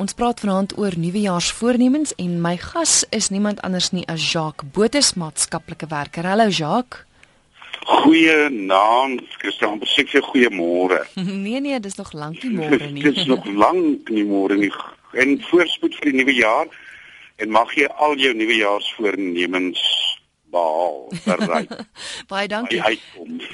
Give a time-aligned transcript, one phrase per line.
[0.00, 5.02] Ons praat vanaand oor nuwejaarsvoornemens en my gas is niemand anders nie as Jacques Botha,
[5.20, 6.24] maatskaplike werker.
[6.24, 7.02] Hallo Jacques.
[7.84, 9.76] Goeie naam, Christian.
[9.82, 11.02] Presies goeie môre.
[11.44, 13.04] nee nee, dis nog lank nie môre nie.
[13.12, 14.72] dis nog lank nie môre nie.
[15.20, 16.72] En voorspoed vir die nuwe jaar
[17.36, 19.84] en mag jy al jou nuwejaarsvoornemens
[20.50, 21.70] behaal bereik.
[22.30, 22.80] Baie dankie.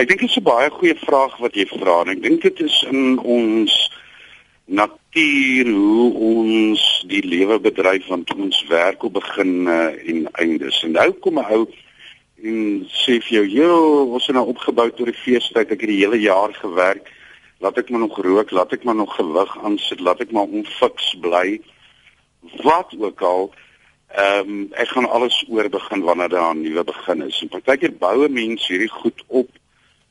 [0.00, 2.04] Ek dink dit is 'n baie goeie vraag wat jy vra.
[2.08, 3.90] Ek dink dit is in ons
[4.64, 10.82] natuur hoe ons die lewe bedryf want ons werk op begin en eindes.
[10.82, 11.68] En nou kom 'n ou
[12.42, 13.72] en sê vir jou, "Jo,
[14.12, 15.70] ons het nou opgebou tot die feestyd.
[15.70, 17.10] Ek het die hele jaar gewerk.
[17.60, 21.14] Laat ek maar nog rook, laat ek maar nog gewig aansit, laat ek maar onfiks
[21.20, 21.60] bly."
[22.62, 23.52] Wat ook al,
[24.08, 27.42] ehm um, ek gaan alles oor begin wanneer daar 'n nuwe begin is.
[27.42, 29.48] En partykeer boue mense hierdie goed op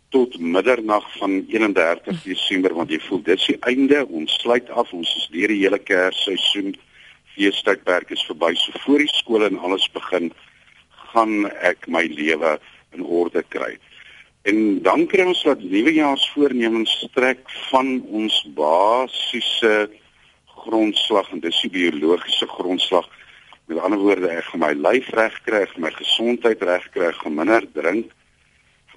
[0.09, 5.15] tot middernag van 31 Desember want jy voel dis die einde, ons sluit af, ons
[5.15, 6.75] is deur die hele Kersseisoen.
[7.35, 10.31] Feestydperk is verby, so voor die skole en alles begin
[11.13, 12.57] gaan ek my lewe
[12.95, 13.75] in orde kry.
[14.41, 19.89] En dan kry ons dat nuwejaarsvoornemens strek van ons basiese
[20.63, 23.05] grondslag en dis die biologiese grondslag.
[23.69, 27.67] Met ander woorde, ek gaan my lyf reg kry, my gesondheid reg kry, gaan minder
[27.77, 28.09] drink,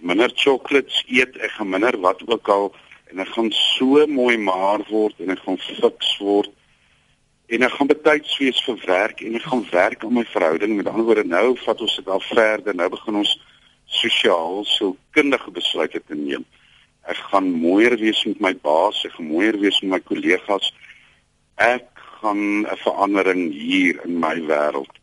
[0.00, 2.72] minder chocolates eet, ek gaan minder wat ook al
[3.12, 6.50] en ek gaan so mooi maar word en ek gaan fiks word
[7.46, 10.76] en ek gaan betyds wees vir werk en ek gaan werk aan my verhouding.
[10.76, 12.74] Met ander woorde nou vat ons dit al verder.
[12.74, 13.34] Nou begin ons
[14.00, 16.44] sosiaal so kundige besluite te neem.
[17.04, 20.72] Ek gaan mooier wees met my baas ek gaan mooier wees met my kollegas.
[21.60, 21.90] Ek
[22.20, 24.94] gaan 'n verandering hier in my wêreld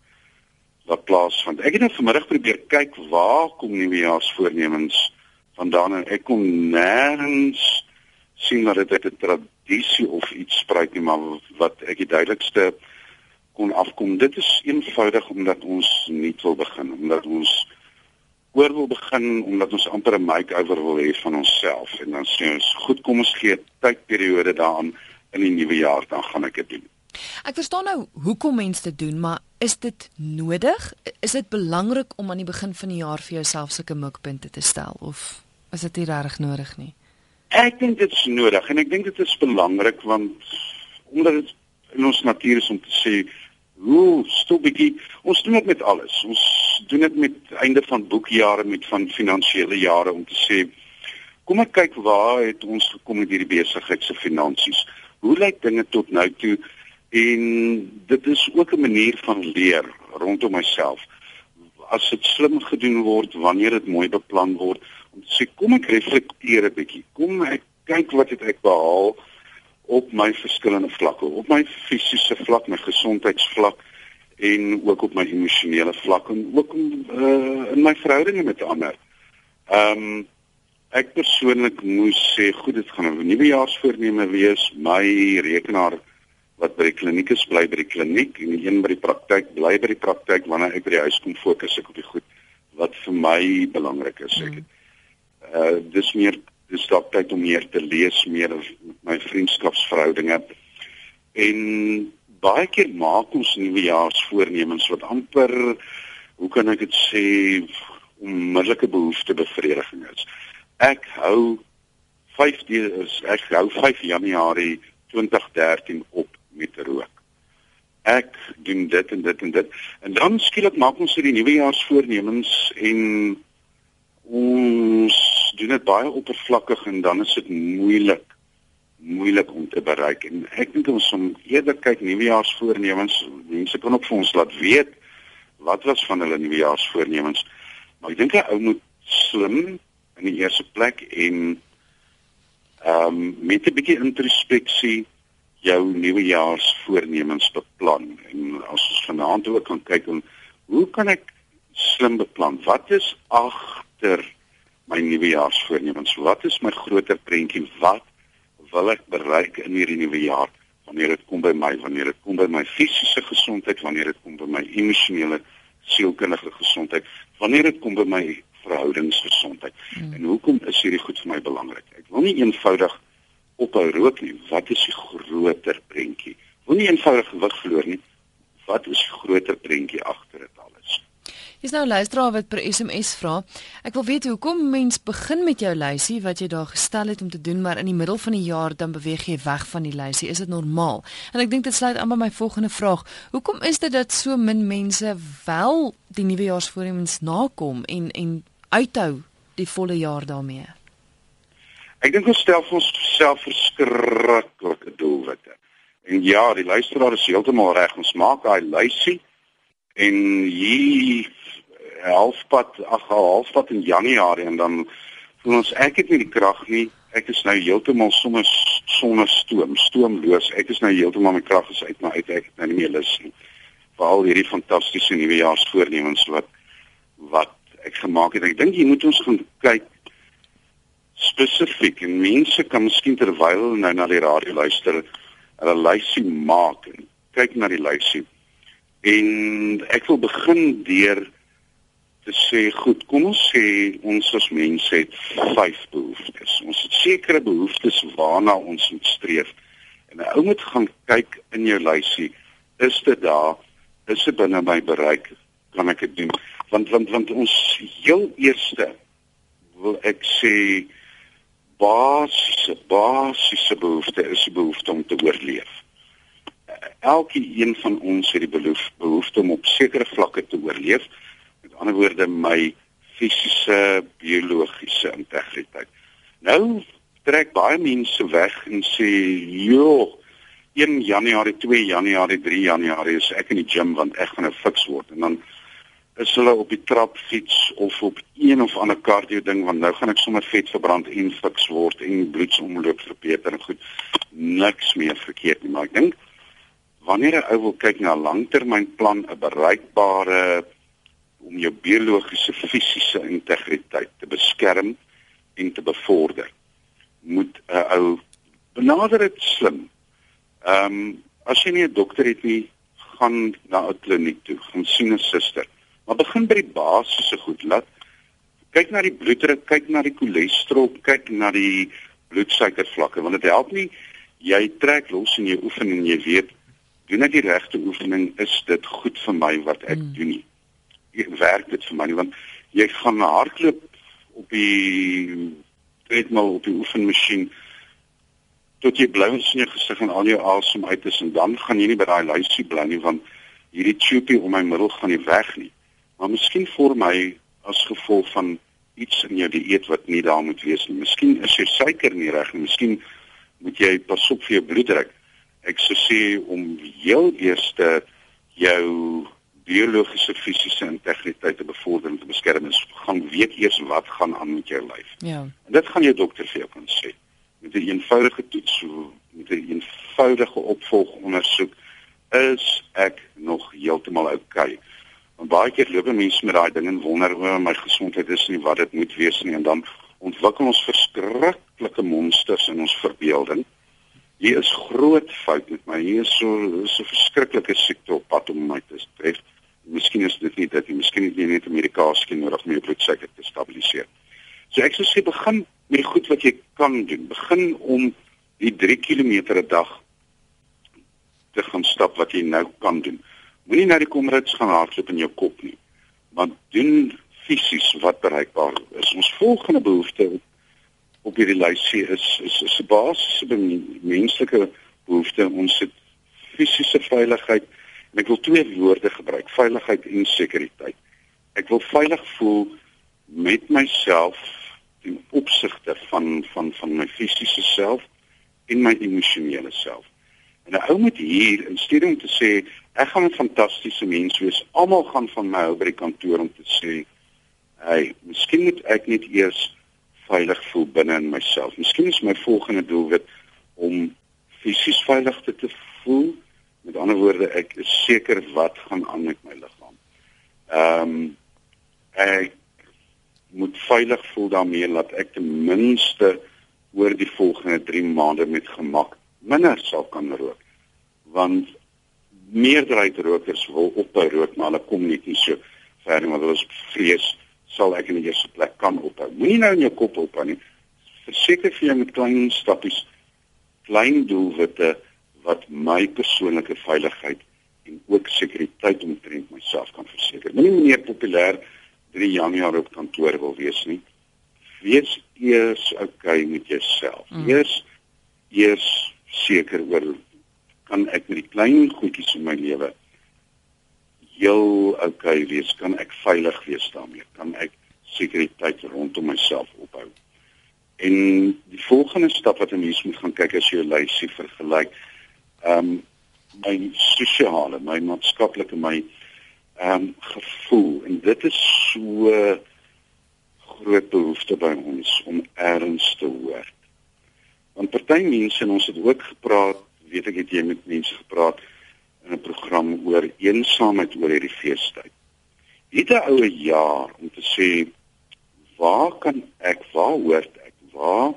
[0.89, 1.61] wat plaasvind.
[1.61, 5.13] Ek het nou vanmiddag probeer kyk waar kom nuwejaarsvoornemens
[5.55, 6.41] vandaan en ek kom
[6.73, 7.61] nêrens
[8.41, 11.19] sien dat dit uit 'n tradisie of iets spruit nie, maar
[11.57, 12.73] wat ek die duidelikste
[13.53, 14.17] kon afkom.
[14.17, 17.67] Dit is eenvoudig omdat ons nie wil begin, omdat ons
[18.51, 22.53] oor wil begin omdat ons amper 'n make-over wil hê van onsself en dan sê
[22.53, 24.95] ons, "Goed, kom ons gee tydperiode daaraan
[25.31, 26.87] in die nuwe jaar dan gaan ek dit doen."
[27.43, 30.93] Ek verstaan nou hoekom mense dit doen, maar is dit nodig?
[31.19, 34.61] Is dit belangrik om aan die begin van die jaar vir jouself sulke mikpunte te
[34.61, 36.93] stel of is dit nie regtig nodig nie?
[37.51, 40.51] Ek dink dit is nodig en ek dink dit is belangrik want
[41.11, 41.49] omdat dit
[41.99, 43.15] in ons natuur is om te sê
[43.83, 44.93] hoe stopbietjie
[45.27, 46.13] ons doen dit met alles.
[46.23, 46.43] Ons
[46.87, 47.35] doen dit met
[47.65, 50.61] einde van boekjare met van finansiële jare om te sê
[51.43, 54.85] kom ek kyk waar het ons gekom met hierdie besigheid se finansies.
[55.19, 56.55] Hoe lyk dinge tot nou toe?
[57.11, 57.41] En
[58.07, 59.83] dit is ook 'n manier van leer
[60.23, 61.03] rondom myself.
[61.91, 64.79] As dit slim gedoen word, wanneer dit mooi beplan word,
[65.13, 67.03] om te sê kom ek reflekteer 'n bietjie.
[67.13, 69.15] Kom ek kyk wat het ek behaal
[69.91, 73.77] op my verskillende vlakke, op my fisiese vlak, my gesondheidsvlak
[74.41, 78.95] en ook op my emosionele vlak en ook uh, in my verhoudinge met ander.
[79.69, 80.27] Ehm um,
[80.91, 84.73] ek persoonlik moes sê goed dit gaan 'n nuwejaarsvoorneme wees.
[84.75, 85.03] My
[85.39, 85.95] rekenaar
[86.59, 89.53] wat by die kliniek is bly by die kliniek en die een by die praktyk
[89.55, 92.27] bly by die praktyk wanneer ek by die huis kom fokus ek op die goed
[92.81, 93.39] wat vir my
[93.71, 94.35] belangrik is.
[94.41, 94.67] Ek het
[95.53, 96.37] uh dis meer
[96.71, 98.67] dis dalk tyd om meer te lees meer oor
[99.07, 100.39] my vriendskapsverhoudinge.
[101.33, 101.59] En
[102.41, 105.51] baie keer maak ons nuwejaarsvoornemens wat amper
[106.41, 107.25] hoe kan ek dit sê
[108.21, 110.25] onmiddellike behoefte bevrediging is.
[110.81, 111.59] Ek hou
[112.37, 114.79] 5 is ek hou 5 Januarie
[115.13, 117.11] 2013 op met rook.
[118.09, 118.33] Ek
[118.65, 119.79] doen dit en dit en dit.
[120.01, 123.01] En dan skielik maak ons hierdie nuwejaarsvoornemens en
[124.31, 125.15] ons
[125.59, 128.23] doen dit baie oppervlakkig en dan is dit moeilik
[129.01, 130.27] moeilik om te bereik.
[130.29, 133.15] En ek dink ons om eerder kyk nuwejaarsvoornemens.
[133.49, 134.91] Mense kan ook vir ons laat weet
[135.65, 137.41] wat was van hulle nuwejaarsvoornemens.
[137.99, 139.79] Maar ek dink 'n ou moet slim
[140.17, 141.61] in die eerste plek en
[142.85, 145.05] ehm um, met 'n bietjie introspeksie
[145.65, 148.19] jou nuwejaarsvoornemens beplan.
[148.31, 150.05] En as ons vanaand ook kan kyk
[150.65, 151.33] hoe kan ek
[151.71, 152.61] slim beplan?
[152.63, 153.15] Wat is
[154.01, 154.25] agter
[154.85, 156.15] my nuwejaarsvoornemens?
[156.15, 157.69] Wat is my groter prentjie?
[157.79, 158.03] Wat
[158.71, 160.49] wil ek bereik in hierdie nuwe jaar?
[160.89, 164.37] Wanneer dit kom by my, wanneer dit kom by my fisiese gesondheid, wanneer dit kom
[164.39, 165.39] by my emosionele
[165.85, 167.05] sielkundige gesondheid,
[167.39, 168.23] wanneer dit kom by my
[168.65, 169.73] verhoudingsgesondheid.
[169.93, 170.13] Hmm.
[170.17, 171.85] En hoekom is hierdie goed vir my belangrik?
[171.97, 172.97] Ek wil nie eenvoudig
[173.61, 174.33] ophou rook nie.
[174.49, 176.35] Wat is die groter prentjie?
[176.65, 178.01] Wil nie eenvoudig gewig verloor nie.
[178.65, 180.60] Wat is die groter prentjie agter dit
[181.61, 181.71] alles?
[181.71, 183.43] Is nou luisteraar wat per SMS vra.
[183.83, 187.29] Ek wil weet hoekom mens begin met jou lysie wat jy daar gestel het om
[187.29, 189.93] te doen, maar in die middel van die jaar dan beweeg jy weg van die
[189.93, 190.29] lysie.
[190.29, 191.03] Is dit normaal?
[191.33, 193.05] En ek dink dit sluit aan by my volgende vraag.
[193.31, 195.15] Hoekom is dit dat so min mense
[195.45, 199.21] wel die nuwejaarsvoornemens nakom en en uithou
[199.55, 200.65] die volle jaar daarmee?
[202.01, 205.53] Ek dink ons stel vir onsself verskriklike doelwitte.
[206.09, 207.93] En ja, die luisteraar is heeltemal reg.
[207.97, 209.21] Ons maak daai lysie
[209.93, 210.17] en
[210.47, 211.29] hier
[212.03, 214.81] halfpad, ag halfpad in Januarie en dan
[215.41, 216.87] voel ons ek het nie die krag nie.
[217.17, 218.47] Ek is nou heeltemal sommer
[218.87, 220.51] sonder stoom, stoomloos.
[220.55, 222.29] Ek is nou heeltemal my krag is uit my uit.
[222.29, 223.33] Ek het nou nie meer lus nie.
[223.99, 226.47] Veral hierdie fantastiese nuwejaarsvoornemens wat
[227.31, 228.45] wat ek gemaak het.
[228.47, 229.87] Ek dink jy moet ons gaan kyk
[231.21, 235.01] spesifiek en mense kan miskien terwyl nou na die radio luister,
[235.61, 237.05] hulle lysie maak en
[237.37, 238.23] kyk na die lysie.
[239.01, 239.27] En
[239.89, 241.23] ek wil begin deur
[242.25, 245.15] te sê, goed, kom ons sê ons as mense het
[245.57, 246.61] vyf behoeftes.
[246.65, 249.49] Ons het sekere behoeftes waarna ons moet streef.
[250.13, 252.31] En 'n ou moet gaan kyk in jou lysie,
[252.77, 253.57] is dit daar?
[254.07, 255.31] Is dit binne my bereik?
[255.73, 256.31] Kan ek dit doen?
[256.71, 257.53] want want want ons
[258.03, 258.87] heel eerste
[259.83, 260.55] wil ek sê
[261.81, 265.60] basiese basiese behoefte is die behoefte om te oorleef.
[267.01, 271.07] Elke een van ons het die behoefte behoefte om op sekere vlakke te oorleef.
[271.61, 272.73] Met ander woorde my
[273.17, 275.89] fisiese biologiese integriteit.
[276.45, 276.83] Nou
[277.25, 279.09] trek baie mense weg en sê,
[279.65, 280.19] "Jo,
[280.73, 284.53] 1 Januarie, 2 Januarie, 3 Januarie is ek in die gim want ek gaan nou
[284.53, 285.41] fiks word." En dan
[286.15, 289.93] is hulle op die trap fiets of op een of ander cardio ding want nou
[289.93, 293.79] gaan ek sommer vet verbrand en fiks word en bloedsomloop verbeter en goed
[294.29, 296.17] niks meer verkeerd nie maar ek dink
[297.07, 300.65] wanneer 'n ou wil kyk na langtermynplan 'n bereikbare
[301.39, 304.97] om jou biologiese fisiese integriteit te beskerm
[305.55, 306.51] en te bevorder
[307.21, 308.19] moet 'n ou
[308.73, 309.89] benader dit slim.
[310.65, 312.69] Ehm um, as jy nie 'n dokter het nie,
[313.17, 315.65] gaan na 'n kliniek toe, gaan sien 'n suster.
[316.05, 317.63] Maar begin by die basiese goed.
[317.63, 317.85] Laat
[318.71, 321.91] kyk na die bloeddruk, kyk na die cholesterol, kyk na die
[322.31, 323.89] bloedsuikervlakke want dit help nie
[324.41, 326.49] jy trek los en jy oefen en jy weet
[327.11, 330.13] doen ek die regte oefening is dit goed vir my wat ek hmm.
[330.17, 330.43] doen nie.
[331.21, 332.37] Ek werk dit vir my nie want
[332.77, 333.83] jy gaan hardloop
[334.39, 335.51] op die
[336.07, 337.49] treadmill op die oefenmasjien
[338.81, 341.83] tot jy blou in jou gesig en al jou asem uit is en dan gaan
[341.83, 343.27] jy nie by daai lysie bly nie want
[343.75, 345.69] hierdie tubie om my middel gaan nie weg nie
[346.17, 347.13] maar miskien vir my
[347.69, 348.55] as gevolg van
[349.01, 350.99] iets in jou dieet wat nie daar moet wees nie.
[351.01, 352.65] Miskien is jy suiker nie reg nie.
[352.67, 352.99] Miskien
[353.65, 355.09] moet jy pas op vir jou bloeddruk.
[355.69, 358.03] Ek sou sê om heel eerste
[358.57, 359.27] jou
[359.63, 364.53] biologiese fisiese integriteit te bevorder en te beskerm is gaan weet eers wat gaan aan
[364.53, 365.11] met jou lyf.
[365.17, 365.41] Ja.
[365.41, 367.13] En dit gaan jou dokter vir jou kan sê.
[367.59, 368.85] Met 'n eenvoudige toets,
[369.29, 371.73] met 'n eenvoudige opvolgondersoek
[372.29, 374.73] is ek nog heeltemal oukei.
[374.73, 374.79] Okay.
[375.41, 378.59] Want baie keer loop mense met daai ding en wonder oor my gesondheid is nie
[378.61, 379.85] wat dit moet wees nie en dan
[380.17, 383.63] ontwikkel ons verskriklike monsters in ons verbeelding.
[384.41, 385.99] Hier is groot fout met my.
[386.01, 389.37] Hier is so so verskriklike siekte op pad om my te tref.
[389.93, 394.07] Miskien is dit nie dat jy miskien nie net Amerikaanse nodig meer bloedsuiker te stabiliseer.
[394.73, 397.27] So ek sou sê begin met die goed wat jy kan doen.
[397.29, 398.07] Begin om
[398.63, 399.91] die 3 km 'n dag
[401.53, 403.21] te gaan stap wat jy nou kan doen.
[403.69, 405.77] Moenie na die komrits gaan hardloop in jou kop nie.
[406.33, 407.13] Want doen
[407.45, 409.13] fisies wat bereikbaar is.
[409.13, 410.39] Ons volgende behoefte
[411.21, 413.57] op hierdie lysie is is 'n basiese
[414.01, 414.69] menslike
[415.05, 415.49] behoefte.
[415.49, 415.91] Ons het
[416.55, 417.63] fisiese veiligheid
[418.11, 420.95] en ek wil twee woorde gebruik: veiligheid en sekuriteit.
[421.53, 422.67] Ek wil veilig voel
[423.25, 424.37] met myself
[425.01, 428.01] in opsigte van van van my fisiese self
[428.65, 430.05] en my emosionele self.
[430.65, 434.39] En 'n ou moet hier in steede om te sê ek gaan 'n fantastiese mens
[434.39, 437.05] wees, almal gaan van my hou by die kantoor om te sê,
[437.77, 439.75] "Hey, miskien moet ek net eers
[440.31, 441.75] veilig voel binne in myself.
[441.77, 443.27] Miskien is my volgende doelwit
[443.75, 444.07] om
[444.63, 445.69] fisies veilig te, te
[446.03, 446.31] voel.
[446.87, 449.95] Met ander woorde, ek is seker wat gaan aan met my liggaam."
[450.71, 451.37] Ehm um,
[452.21, 452.57] ek
[453.51, 456.39] moet veilig voel daarmee dat ek ten minste
[456.95, 460.59] oor die volgende 3 maande met gemak minder sal kan rook.
[461.35, 461.67] Want
[462.51, 465.55] meerderheid rokers wil ophou rook, maar hulle kom net nie so
[466.05, 467.27] ver nie want hulle is vrees
[467.75, 469.29] sal ek in die eerste plek kan ophou.
[469.37, 470.57] Moenie nou in jou kop ophou nie.
[471.27, 473.03] Verseker vir jou met klein stappies,
[473.87, 474.95] klein doelwitte
[475.45, 477.41] wat my persoonlike veiligheid
[477.89, 480.53] en ook sekuriteit omtrent myself kan verseker.
[480.53, 481.61] Moenie meneer populêr
[482.15, 484.01] 3 Januarie op kantoor wil wees nie.
[484.81, 487.25] Wees eers okay met jouself.
[487.29, 487.47] Mm.
[487.49, 487.77] Eers
[488.51, 488.87] eers
[489.31, 490.11] seker oor
[490.91, 492.91] kan ek met die klein goedjies in my lewe
[494.37, 495.75] heel okay wees?
[495.75, 497.23] Kan ek veilig wees daarmee?
[497.37, 497.71] Kan ek
[498.15, 500.07] sekuriteit rondom myself ophou?
[501.01, 501.15] En
[501.73, 504.91] die volgende stap wat 'n mens moet gaan kyk as jy 'n lysie vergelyk,
[505.61, 506.03] ehm um,
[506.65, 509.03] my sosiale, my maatskaplike, my
[509.75, 512.59] ehm um, gevoel en dit is so
[513.59, 516.67] groot behoefte by ons om erns te hoor.
[517.73, 519.77] Want party mense en ons het ook gepraat,
[520.11, 521.61] weet ek het jy met mense gepraat
[522.25, 525.13] in 'n program oor eensaamheid oor hierdie feestyd.
[525.89, 527.69] Het 'n oue jaar om te sê
[528.77, 531.33] waar kan ek, waar hoort ek, waar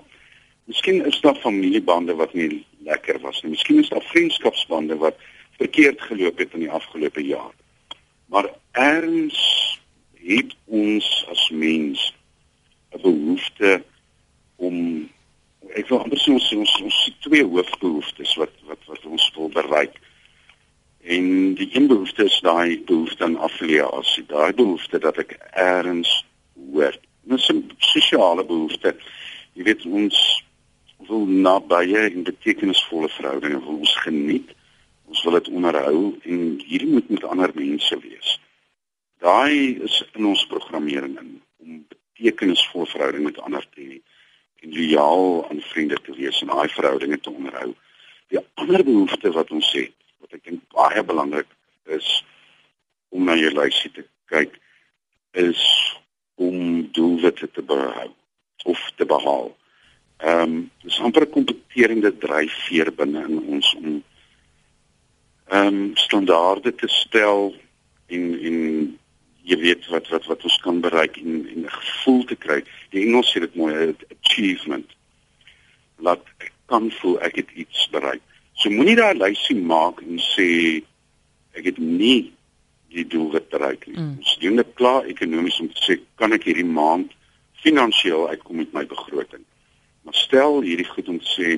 [0.65, 3.51] Miskien is daar familiebande wat nie lekker was nie.
[3.53, 5.19] Miskien is daar vriendskapsbande wat
[5.59, 7.53] verkeerd geloop het in die afgelope jaar.
[8.33, 9.41] Maar erns
[10.25, 12.15] het ons as mens
[12.97, 13.83] 'n behoefte
[14.57, 15.11] om
[15.75, 20.01] ek wil amper sê ons ons, ons twee hoofbehoeftes wat wat wat ons wil bereik.
[21.05, 26.25] En die een behoefte is daai behoefte aan affiliasie, daai behoefte dat ek erns
[26.57, 27.01] hoort.
[27.29, 28.97] Dit is 'n sosiale behoefte.
[29.53, 30.45] Jy weet ons
[31.09, 34.55] wil nabye en betekenisvolle verhoudinge wil ons geniet.
[35.05, 38.41] Ons wil dit onderhou en hierdie moet met ander mense wees.
[39.19, 44.01] Daai is in ons programmering in om betekenisvolle verhoudinge met ander te hê
[44.63, 47.75] en lojaal aan vriende te wees en daai verhoudinge te onderhou.
[48.33, 49.93] Die ander behoefte wat ons het,
[50.25, 51.51] wat ek dink baie belangrik
[51.93, 52.25] is
[53.13, 54.57] om na jou lysie te kyk
[55.37, 55.61] is
[56.41, 58.09] om doelwitte te behou
[58.65, 59.53] of te behaal.
[60.25, 64.03] Ehm um, dis amper 'n kompeterende dryfveer binne in ons om
[65.53, 67.53] ehm um, standaarde te stel
[68.09, 68.59] en en
[69.45, 72.65] jy weet wat wat wat ons kan bereik en en 'n gevoel te kry.
[72.91, 74.89] Die Engels sê dit mooi, achievement.
[75.97, 78.25] Laat ek kan voel ek het iets bereik.
[78.55, 80.49] So moenie daai lysie maak en sê
[81.59, 82.33] ek het nie
[82.95, 83.97] die doel bereik nie.
[83.99, 84.19] Mm.
[84.23, 87.11] Ons doen dit klaar ekonomies om te sê kan ek hierdie maand
[87.65, 89.43] finansiëel uitkom met my begroting.
[90.05, 91.49] Maar stel hierdie goed om te sê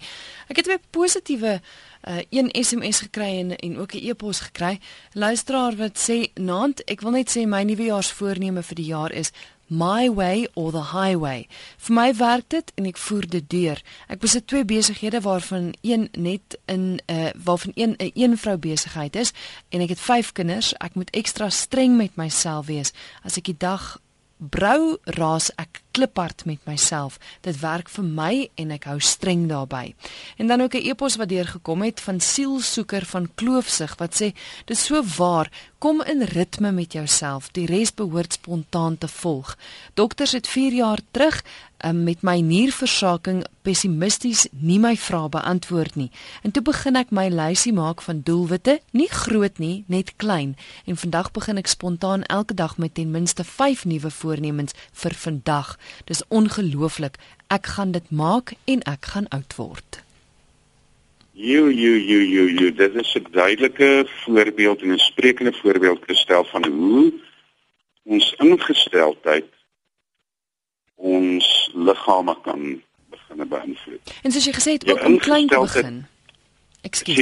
[0.55, 1.61] Ek het 'n positiewe
[2.09, 4.79] uh, een SMS gekry en en ook 'n e-pos gekry.
[5.13, 9.33] Luisteraar wat sê: "Naand, ek wil net sê my nuwejaarsvoorneme vir die jaar is
[9.67, 11.49] my way or the highway.
[11.77, 13.83] Vir my werk dit en ek voer dit deur.
[14.09, 18.39] Ek besit twee besighede waarvan een net in 'n uh, waarvan een 'n een, een
[18.39, 19.33] vrou besigheid is
[19.69, 20.75] en ek het 5 kinders.
[20.75, 24.01] Ek moet ekstra streng met myself wees as ek die dag
[24.39, 27.19] brou raas ek kliphard met myself.
[27.47, 29.95] Dit werk vir my en ek hou streng daarbey.
[30.37, 34.35] En dan ook 'n e-pos wat deurgekom het van sielsoeker van Kloofsig wat sê
[34.67, 37.51] dis so waar, kom in ritme met jouself.
[37.53, 39.57] Die res behoort spontaan te volg.
[39.95, 41.43] Dokters het 4 jaar terug
[41.85, 46.11] um, met my nierversaking pessimisties nie my vrae beantwoord nie.
[46.43, 50.55] En toe begin ek my lysie maak van doelwitte, nie groot nie, net klein.
[50.89, 55.77] En vandag begin ek spontaan elke dag met ten minste 5 nuwe voornemens vir vandag.
[56.05, 57.17] Dis ongelooflik.
[57.47, 60.03] Ek gaan dit maak en ek gaan oud word.
[61.35, 66.45] Jo jo jo jo jo, dit is 'n duidelike voorbeeld en 'n sprekende voorbeeld gestel
[66.45, 67.13] van hoe
[68.03, 69.51] ons ingesteldheid
[70.95, 74.15] ons liggame kan begin beïnvloed.
[74.23, 76.07] En soos jy gesê het, ook om klein te begin.
[76.85, 77.19] Ekskuus.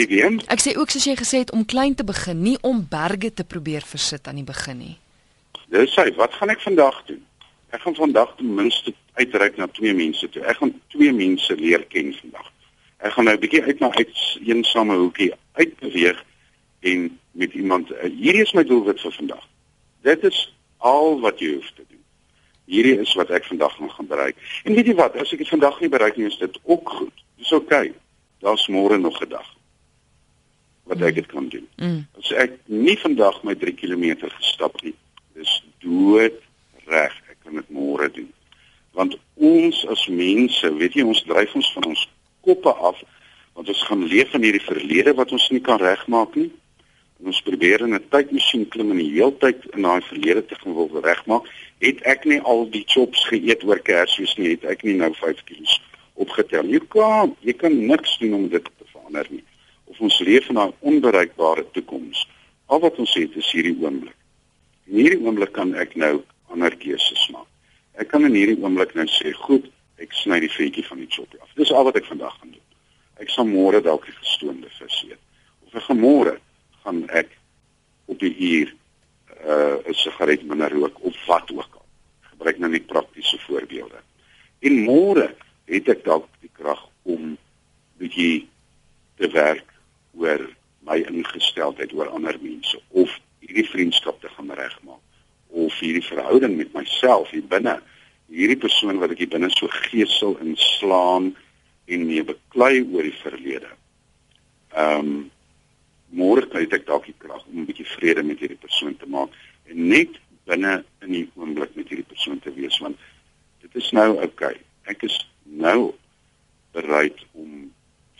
[0.50, 3.44] Ek sê ook soos jy gesê het om klein te begin, nie om berge te
[3.44, 4.96] probeer versit aan die begin nie.
[5.72, 7.22] Dis hy, wat gaan ek vandag doen?
[7.72, 10.42] Ek gaan vandag ten minste uitreik na twee mense toe.
[10.44, 12.50] Ek gaan twee mense leer ken vandag.
[13.00, 16.24] Ek gaan nou 'n bietjie uit na uit eensame hoekie uitbeweeg
[16.80, 19.48] en met iemand uh, hierdie is my doelwit vir vandag.
[20.02, 22.04] Dit is al wat jy hoef te doen.
[22.64, 24.36] Hierdie is wat ek vandag nog gaan bereik.
[24.64, 27.24] En weet jy wat, as ek dit vandag nie bereik nie, is dit ook goed.
[27.40, 27.88] Dis oukei.
[27.88, 28.00] Okay.
[28.44, 29.48] Daar's môre nog 'n dag
[30.84, 31.68] wat ek dit kan doen.
[31.76, 32.06] Mm.
[32.18, 34.94] As ek nie vandag my 3 km gestap het nie,
[35.32, 36.36] dis dood
[36.84, 38.30] reg kan dit môre doen.
[38.92, 42.08] Want ons as mense, weet jy, ons dryf ons van ons
[42.42, 43.00] koppe af
[43.52, 46.48] want ons gaan leef in hierdie verlede wat ons nie kan regmaak nie.
[47.22, 50.74] Ons probeer in 'n tydmasjien klim en die hele tyd in daai verlede te gaan
[50.74, 51.44] wil regmaak.
[51.78, 55.44] Het ek nie al die chops geëet oor Kersfees nie, het ek nie nou 5
[55.44, 55.78] kg
[56.14, 56.66] opgetel.
[56.66, 59.44] Jy kan, jy kan niks doen om dit te verander nie.
[59.84, 62.26] Of ons leef in 'n onbereikbare toekoms.
[62.66, 64.16] Al wat ons het is hierdie oomblik.
[64.86, 66.22] In hierdie oomblik kan ek nou
[66.52, 67.48] ander keuses maak.
[68.00, 69.66] Ek kan in hierdie oomblik net sê, goed,
[70.02, 71.50] ek sny die vetjie van die choppie af.
[71.58, 72.68] Dis al wat ek vandag gaan doen.
[73.22, 75.20] Ek sal môre dalk die gestoomde vis eet.
[75.66, 76.38] Of ek môre
[76.82, 77.36] gaan ek
[78.10, 78.72] op die uur
[79.42, 81.86] uh 'n sigaret minder rook of wat ook al.
[82.30, 84.00] Gebruik nou net praktiese voorbeelde.
[84.60, 85.34] En môre
[85.66, 87.36] het ek dalk die krag om
[87.98, 88.48] bietjie
[89.18, 89.68] te werk
[90.14, 90.50] oor
[90.86, 93.10] my ingesteldheid oor ander mense of
[93.40, 95.02] hierdie vriendskap te gaan regmaak
[95.52, 97.78] of hierdie verhouding met myself hier binne
[98.32, 101.32] hierdie persoon wat ek hier binne so geesel en slaan
[101.92, 103.70] en mee beklei oor die verlede.
[104.72, 105.14] Ehm um,
[106.12, 109.32] môre kan ek dalk die krag om 'n bietjie vrede met hierdie persoon te maak
[109.64, 112.98] en net binne in die oomblik met hierdie persoon te wees want
[113.62, 114.20] dit is nou.
[114.20, 114.56] Okay.
[114.84, 115.94] Ek is nou
[116.72, 117.72] bereid om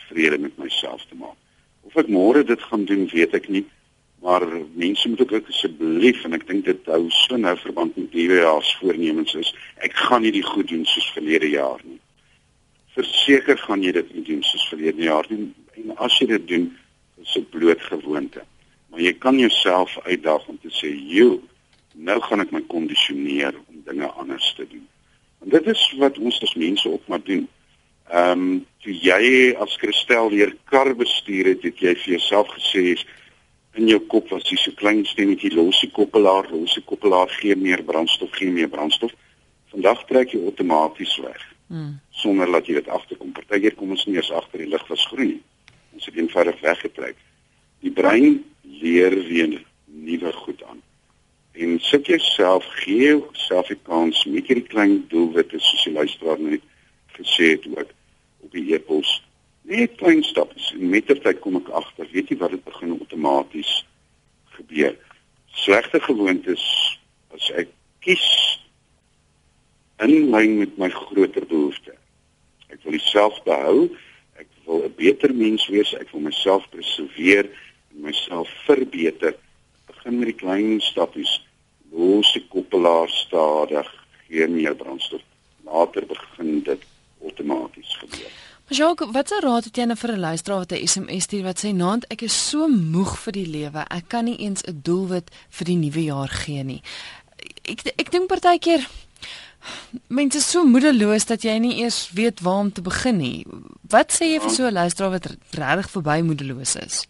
[0.08, 1.36] vrede met myself te maak.
[1.82, 3.64] Of ek môre dit gaan doen, weet ek nie
[4.22, 4.46] maar
[4.78, 8.62] mense moet ook asseblief en ek dink dit hou so nou verband met die jaar
[8.62, 9.50] se voornemens is
[9.82, 11.98] ek gaan nie die goed doen soos verlede jaar nie.
[12.94, 15.50] Verseker gaan jy dit nie doen soos verlede jaar nie.
[15.74, 16.70] En as jy dit doen
[17.22, 18.46] is dit bloot gewoonte
[18.92, 21.40] maar jy kan jouself uitdaag om te sê joe
[21.96, 24.84] nou gaan ek my kondisioneer om dinge anders te doen.
[25.44, 27.46] En dit is wat ons as mense op maar doen.
[28.12, 32.82] Ehm um, toe jy as Christel weer kar bestuur het, het jy vir jouself gesê
[33.78, 38.32] in jou kop was jy so klein stemmetjie losie koppelaar, losie koppelaar gee meer brandstof,
[38.36, 39.14] gee meer brandstof.
[39.72, 41.40] Vandag trek jy outomaties weg.
[41.72, 41.94] Mm.
[42.20, 43.32] Sonder dat jy dit agterkom.
[43.32, 45.40] Partykeer kom ons nie eens agter die lig was groen nie.
[45.96, 47.16] Ons het eenvoudig weggetrek.
[47.80, 48.42] Die brein
[48.82, 49.56] leer weer
[49.86, 50.82] nuwe goed aan.
[51.52, 56.64] En sit jouself gee self die kans met hierdie klein doelwitte soos jy luister net
[57.16, 57.90] gesê het ook
[58.44, 59.20] op die epos
[59.70, 62.96] net klein stappe en met die tyd kom ek agter weet jy wat dit begin
[62.98, 63.72] outomaties
[64.56, 64.96] gebeur
[65.64, 66.64] slegte gewoontes
[67.36, 67.70] as ek
[68.04, 68.26] kies
[70.02, 71.98] in lyn met my groter behoeftes
[72.72, 73.78] ek wil myself behou
[74.40, 77.50] ek wil 'n beter mens wees ek wil myself preserveer
[77.92, 79.36] en myself verbeter
[80.02, 81.40] begin met die klein stappies.
[81.92, 83.88] Los die koppelaar stadig,
[84.26, 85.22] gee meer brandstof.
[85.64, 86.82] Later begin dit
[87.22, 88.32] outomaties gebeur.
[88.72, 91.58] Jacques, wat se raad het jy nou vir 'n luisteraar wat 'n SMS stuur wat
[91.60, 95.30] sê naand ek is so moeg vir die lewe, ek kan nie eens 'n doelwit
[95.50, 96.82] vir die nuwe jaar gee nie.
[97.64, 98.88] Ek ek dink partykeer
[100.08, 103.46] mense is so moedeloos dat jy nie eers weet waar om te begin nie.
[103.88, 107.06] Wat sê jy vir so 'n luisteraar wat regtig verby moedeloos is?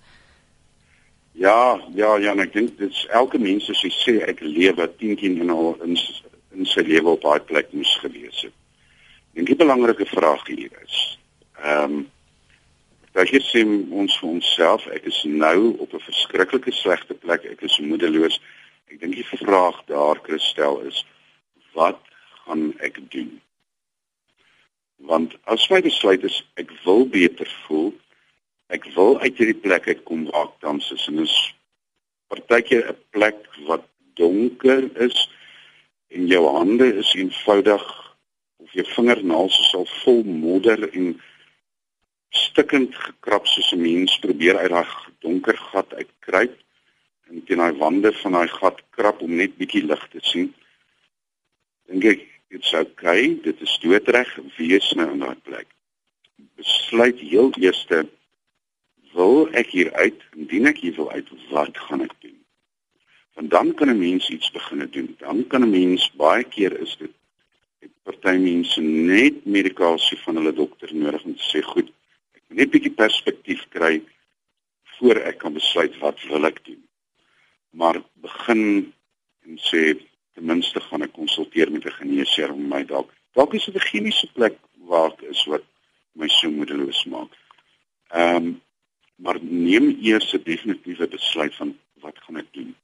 [1.33, 5.17] Ja, ja, ja, ek dink dit is elke mens as hy sê ek lewe 10
[5.17, 5.97] teen in al in,
[6.55, 8.53] in sy lewe op daai plek moes gewees het.
[9.35, 11.19] Dink die belangrike vraag hier is.
[11.83, 12.11] Ehm um,
[13.13, 13.61] dat jy sê
[14.01, 18.39] ons vir onsself, ek is nou op 'n verskriklike slegte plek, ek is moedeloos.
[18.91, 21.05] Ek dink die vraag daar Christel is
[21.75, 21.99] wat
[22.45, 23.41] gaan ek doen?
[24.97, 27.93] Want as my besluit is ek wil beter voel,
[28.69, 31.37] ek wil uit hierdie plek uitkom waar ek tans is en is
[32.29, 35.29] partykeer 'n plek wat donker is
[36.09, 37.85] en jou hande is eenvoudig
[38.57, 41.21] of jou vingernaels is al vol modder en
[42.33, 44.89] stikkend gekrap soos 'n mens probeer uit daai
[45.21, 46.57] donker gat uitkruip
[47.29, 50.55] en teen daai wande van daai gat krap om net bietjie lig te sien
[51.89, 55.69] dink ek dit's okay dit is doodreg wees nou in daai plek
[56.57, 58.07] besluit heel eerste
[59.13, 62.39] wil ek hier uit, indien ek hier wil uit, wat gaan ek doen?
[63.37, 65.15] Want dan kan 'n mens iets begin doen.
[65.19, 67.13] Dan kan 'n mens baie keer is dit
[68.03, 71.93] party mense net medikasie van hulle dokter nodig om te sê goed,
[72.55, 74.03] net 'n bietjie perspektief kry
[74.97, 76.83] voor ek kan besluit wat wil ek doen.
[77.71, 78.93] Maar begin
[79.47, 79.99] en sê
[80.35, 83.89] ten minste gaan ek konsulteer met 'n geneesheer om my dalk dalk is dit 'n
[83.91, 84.57] chemiese plek
[84.91, 85.65] waar ek is wat
[86.13, 87.33] my so moedeloos maak.
[88.11, 88.61] Ehm um,
[89.17, 92.75] maar neem eers 'n definitiewe besluit van wat gaan ek doen.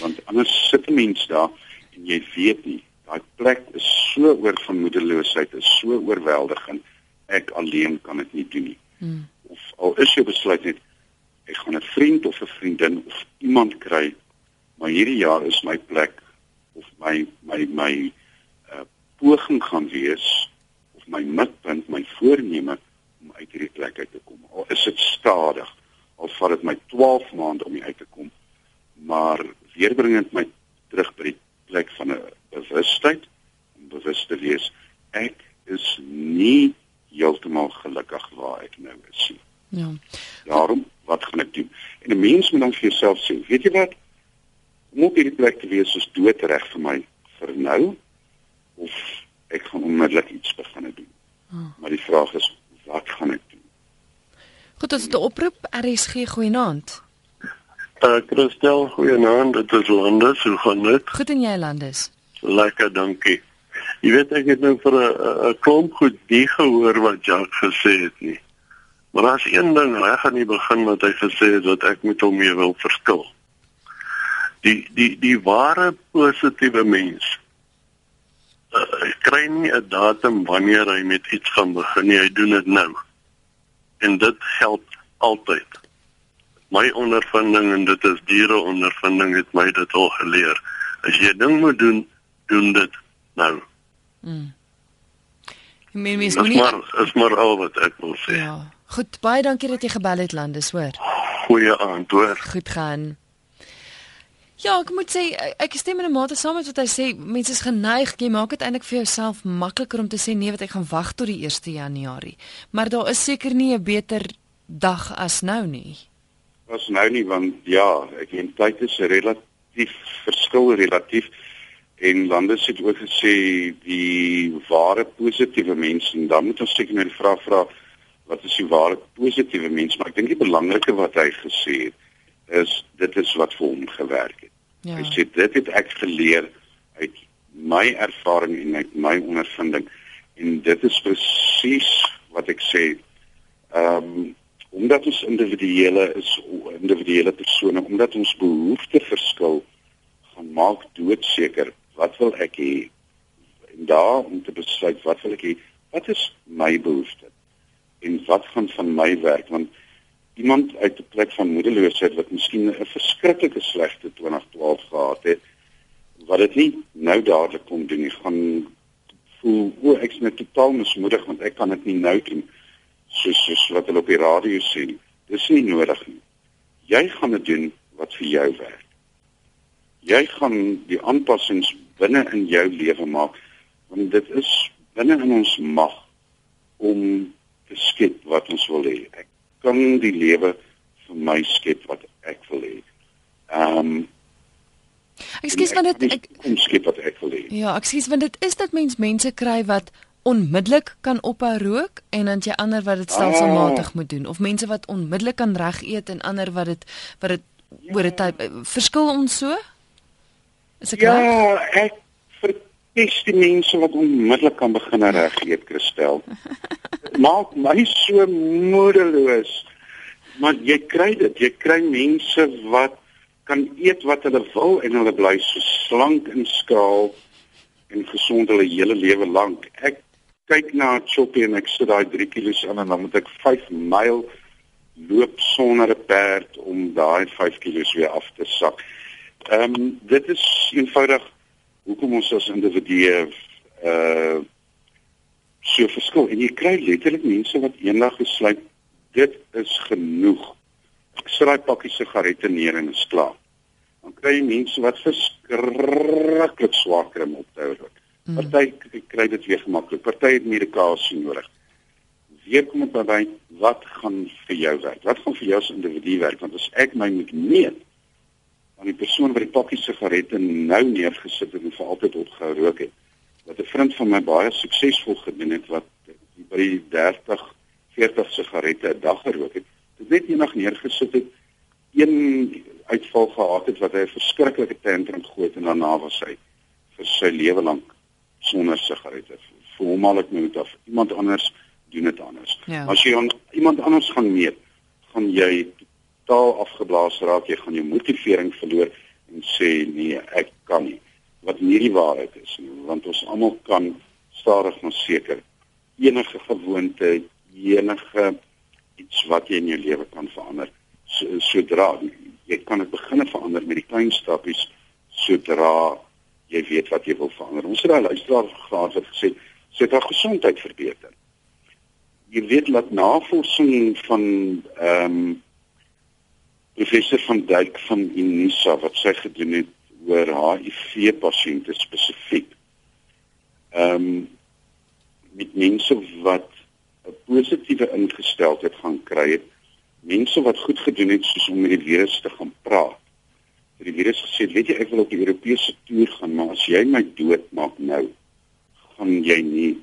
[0.00, 1.50] Want anders sit 'n mens daar
[1.94, 6.82] en jy weet nie, daai plek is so oor van moedeloosheid, is so oorweldigend.
[7.26, 8.78] Ek alleen kan dit nie doen nie.
[8.98, 9.28] Hmm.
[9.42, 10.78] Of al is jou besluit net
[11.46, 14.14] ek gaan 'n vriend of 'n vriendin of iemand kry,
[14.74, 16.22] maar hierdie jaar is my plek
[16.72, 18.12] of my my my
[18.72, 18.84] uh,
[19.16, 20.50] poging gaan wees
[20.92, 22.78] of my mikpunt, my voorneme
[23.20, 24.40] om uit hierdie plek uit te kom.
[24.50, 25.76] Al is dit stadig,
[26.16, 28.30] al vat dit my 12 maande om uit te kom,
[28.94, 29.40] maar
[29.74, 30.46] weerbringend my
[30.88, 33.22] terug by die plek van 'n bewustheid
[33.76, 34.72] om bewus te wees
[35.10, 36.74] ek is nie
[37.10, 39.40] heeltemal gelukkig waar ek nou is nie.
[39.68, 39.90] Ja.
[40.44, 41.70] Daarom, wat gaan ek doen?
[42.04, 42.50] En 'n mens
[43.06, 43.94] jouself sê, weet jy wat?
[44.96, 46.96] Moet hierdie plek te wees soos doodreg vir my
[47.38, 47.80] vir nou
[48.82, 48.94] of
[49.54, 51.10] ek gaan onmiddellik iets begin doen.
[51.52, 51.68] Oh.
[51.80, 52.46] Maar die vraag is
[52.86, 53.62] wat gaan ek doen?
[54.80, 55.56] Goed, dit is 'n oproep.
[55.70, 57.02] RSG goeienaand.
[58.00, 59.54] Uh Christel, goeienaand.
[59.54, 60.42] Dit is Landes.
[60.42, 61.10] Hoe gaan dit?
[61.10, 62.10] Goed en jy Landes?
[62.40, 63.40] Lekker, dankie.
[64.00, 68.02] Jy weet ek het nou vir 'n 'n klomp goed die gehoor wat Jacques gesê
[68.02, 68.40] het nie.
[69.16, 72.20] Maar daar's een ding reg aan die begin wat hy gesê het wat ek met
[72.20, 73.22] hom mee wil verskil.
[74.60, 77.24] Die die die ware positiewe mens
[78.76, 82.66] uh, kry nie 'n datum wanneer hy met iets gaan begin nie, hy doen dit
[82.66, 82.92] nou.
[84.04, 84.84] En dit help
[85.16, 85.80] altyd.
[86.68, 90.62] My ondervinding en dit is diere ondervinding het my dit al geleer.
[91.08, 92.04] As jy 'n ding moet doen,
[92.52, 93.02] doen dit
[93.32, 93.62] nou.
[94.20, 94.52] Mm.
[95.92, 98.44] Jy meen mens moet nie maar is maar al wat ek wil sê.
[98.44, 98.75] Ja.
[98.96, 100.94] Goed, baie dankie dat jy gebel het Landes, hoor.
[101.44, 102.38] Goeie aand, hoor.
[102.48, 103.02] Goed gaan.
[104.64, 105.24] Ja, ek moet sê
[105.60, 107.06] ek stem in 'n mate saam met wat hy sê.
[107.12, 110.62] Mense is geneig, jy maak dit eintlik vir jouself makliker om te sê nee, wat
[110.62, 112.36] ek gaan wag tot die 1 Januarie.
[112.70, 114.22] Maar daar is seker nie 'n beter
[114.66, 115.96] dag as nou nie.
[116.68, 119.92] As nou nie want ja, ek en tyd is relatief
[120.24, 121.28] verskil relatief.
[121.96, 127.04] En Landis het ook gesê die ware positiewe mens en dan moet ons seker nou
[127.04, 127.66] die vraag vra
[128.26, 129.96] wat is die ware positiewe mens?
[129.96, 132.02] Maar ek dink die belangrike wat hy gesê het
[132.62, 134.52] is dit is wat vir hom gewerk het.
[134.86, 134.98] Ja.
[135.00, 136.46] Hy sê dit het ek geleer
[137.00, 137.22] uit
[137.56, 139.88] my ervaring en uit my ondervinding
[140.36, 141.92] en dit is presies
[142.36, 142.88] wat ek sê
[143.74, 144.34] ehm um,
[144.76, 146.30] omdat ons individuele is
[146.76, 149.62] individuele persone omdat ons behoeftes verskil
[150.34, 152.74] gaan maak doodseker wat wil ek hê
[153.72, 155.54] en daar om te besluit wat wil ek hê
[155.96, 157.30] wat is my behoefte
[158.06, 159.48] en wat gaan van my werk?
[159.48, 159.68] Want
[160.34, 165.40] iemand uit 'n plek van moedeloosheid wat miskien 'n verskriklike slegte 2012 gehad het
[166.26, 168.66] wat dit nie nou dadelik kom doen nie gaan
[169.40, 172.42] voel o ek is net totaal mismoedig want ek kan dit nie nou doen
[173.08, 174.86] soos soos wat hulle op die radio sê.
[175.30, 176.20] Dis nie nodig nie.
[176.90, 178.84] Jy gaan dit doen wat vir jou werk.
[180.00, 183.38] Jy gaan die aanpassings binne in jou lewe maak
[183.88, 184.50] want dit is
[184.98, 185.94] binne in ons mag
[186.76, 187.32] om
[187.68, 189.28] te skep wat ons wil hê ek
[189.64, 190.54] kan die lewe
[191.06, 192.76] vir my skep wat ek wil hê
[193.54, 193.96] ehm um,
[195.46, 197.46] Ekskuus want dit ek kom skep wat ek wil hê.
[197.48, 199.88] Ja, ekskuus want dit is dat mens mense kry wat
[200.28, 203.94] onmiddellik kan ophou rook en dan jy ander wat dit stelselmatig ah.
[203.94, 206.84] moet doen of mense wat onmiddellik kan reg eet en ander wat dit
[207.22, 207.44] wat dit
[207.80, 207.94] ja.
[207.94, 208.34] oor 'n tyd
[208.74, 209.56] verskil ons so?
[210.80, 211.84] Is ek Ja, reg?
[211.84, 211.94] ek
[212.96, 216.22] verkies die mense wat onmiddellik kan begin reg eet, Christel.
[217.24, 219.52] Maak my so moedeloos.
[220.40, 222.96] Maar jy kry dit, jy kry mense wat
[223.44, 227.12] kan eet wat hulle wil en hulle bly so slank en skaal
[227.92, 229.68] en gesond hulle hele lewe lank.
[229.84, 230.00] Ek
[230.48, 233.70] kyk na Choppy en ek sit daai 3 kg aan en dan moet ek 5
[233.76, 234.24] myl
[235.12, 238.80] loop sonder 'n perd om daai 5 kg weer af te sak.
[239.52, 241.22] Ehm um, dit is eenvoudig
[241.86, 243.26] hoekom ons as individue
[243.82, 244.44] uh
[245.66, 248.60] so verskil en jy kry letterlik mense wat eendag besluit
[249.18, 250.44] dit is genoeg
[251.24, 253.34] sit daai pakkie sigarette neer en is klaar.
[254.02, 257.90] Dan kry jy mense wat verskriklik swaar kry om op te hou.
[258.26, 258.38] Mm.
[258.38, 260.02] Party kry dit weer gemaklik.
[260.04, 261.48] Party het medikasie nodig.
[262.46, 263.20] Weer kom dit by
[263.62, 265.02] wat gaan vir jou werk?
[265.06, 266.42] Wat gaan vir jou as individu werk?
[266.42, 267.82] Want as ek my moet meet
[268.78, 272.78] aan die persoon wat die pakkie sigarette nou neergesit het en vir altyd opgehou rook
[272.78, 272.92] het,
[273.44, 275.86] wat 'n vriend van my baie suksesvol gedoen het wat
[276.50, 277.54] by 30
[277.96, 279.64] 40 sigarette 'n dag gerook het
[279.96, 281.24] Dit net eendag neergesit het,
[281.94, 286.36] een uitval gehad het wat hy 'n verskriklike tantrum gooi en daarna was hy
[286.96, 287.94] vir sy lewe lank
[288.38, 289.38] sonder sigarette.
[289.76, 290.76] Vir hom al ek moet af.
[290.84, 291.52] Iemand anders
[291.90, 292.60] doen dit anders.
[292.66, 292.84] Ja.
[292.84, 294.56] As jy aan iemand anders gaan meet,
[295.12, 295.66] gaan jy
[296.26, 298.90] totaal afgeblaas raak, jy gaan jou motivering verloor
[299.32, 301.00] en sê nee, ek kan nie.
[301.46, 303.92] Wat nie die waarheid is nie, want ons almal kan
[304.34, 305.42] stadig maar seker
[306.02, 307.22] enige gewoonte,
[307.54, 308.24] enige
[308.96, 310.72] iets wat jy in jou lewe kan verander
[311.06, 311.92] so, sodra
[312.46, 314.66] jy kan dit begin verander met die klein stappies
[315.26, 315.96] sodra
[316.52, 317.66] jy weet wat jy wil verander.
[317.66, 319.32] Ons het daai luisteraar gehad wat gesê
[319.76, 321.10] sy het haar gesondheid verbeter.
[322.32, 324.22] Jy weet dat navorsing van
[324.76, 325.34] ehm um,
[326.76, 329.72] professor van Duyk van Unisa wat sy gedoen het
[330.06, 332.50] oor HIV pasiënte spesifiek.
[333.72, 334.10] Ehm um,
[335.36, 336.48] met mense wat
[337.08, 339.46] 'n positiewe ingesteldheid gaan kry het.
[340.00, 342.96] Mense wat goed gedoen het soos om met die virus te gaan praat.
[343.78, 346.84] Die virus gesê, "Weet jy, ek wil op die Europese toer gaan, maar as jy
[346.84, 348.08] my dood maak nou,
[348.96, 349.78] gaan jy nie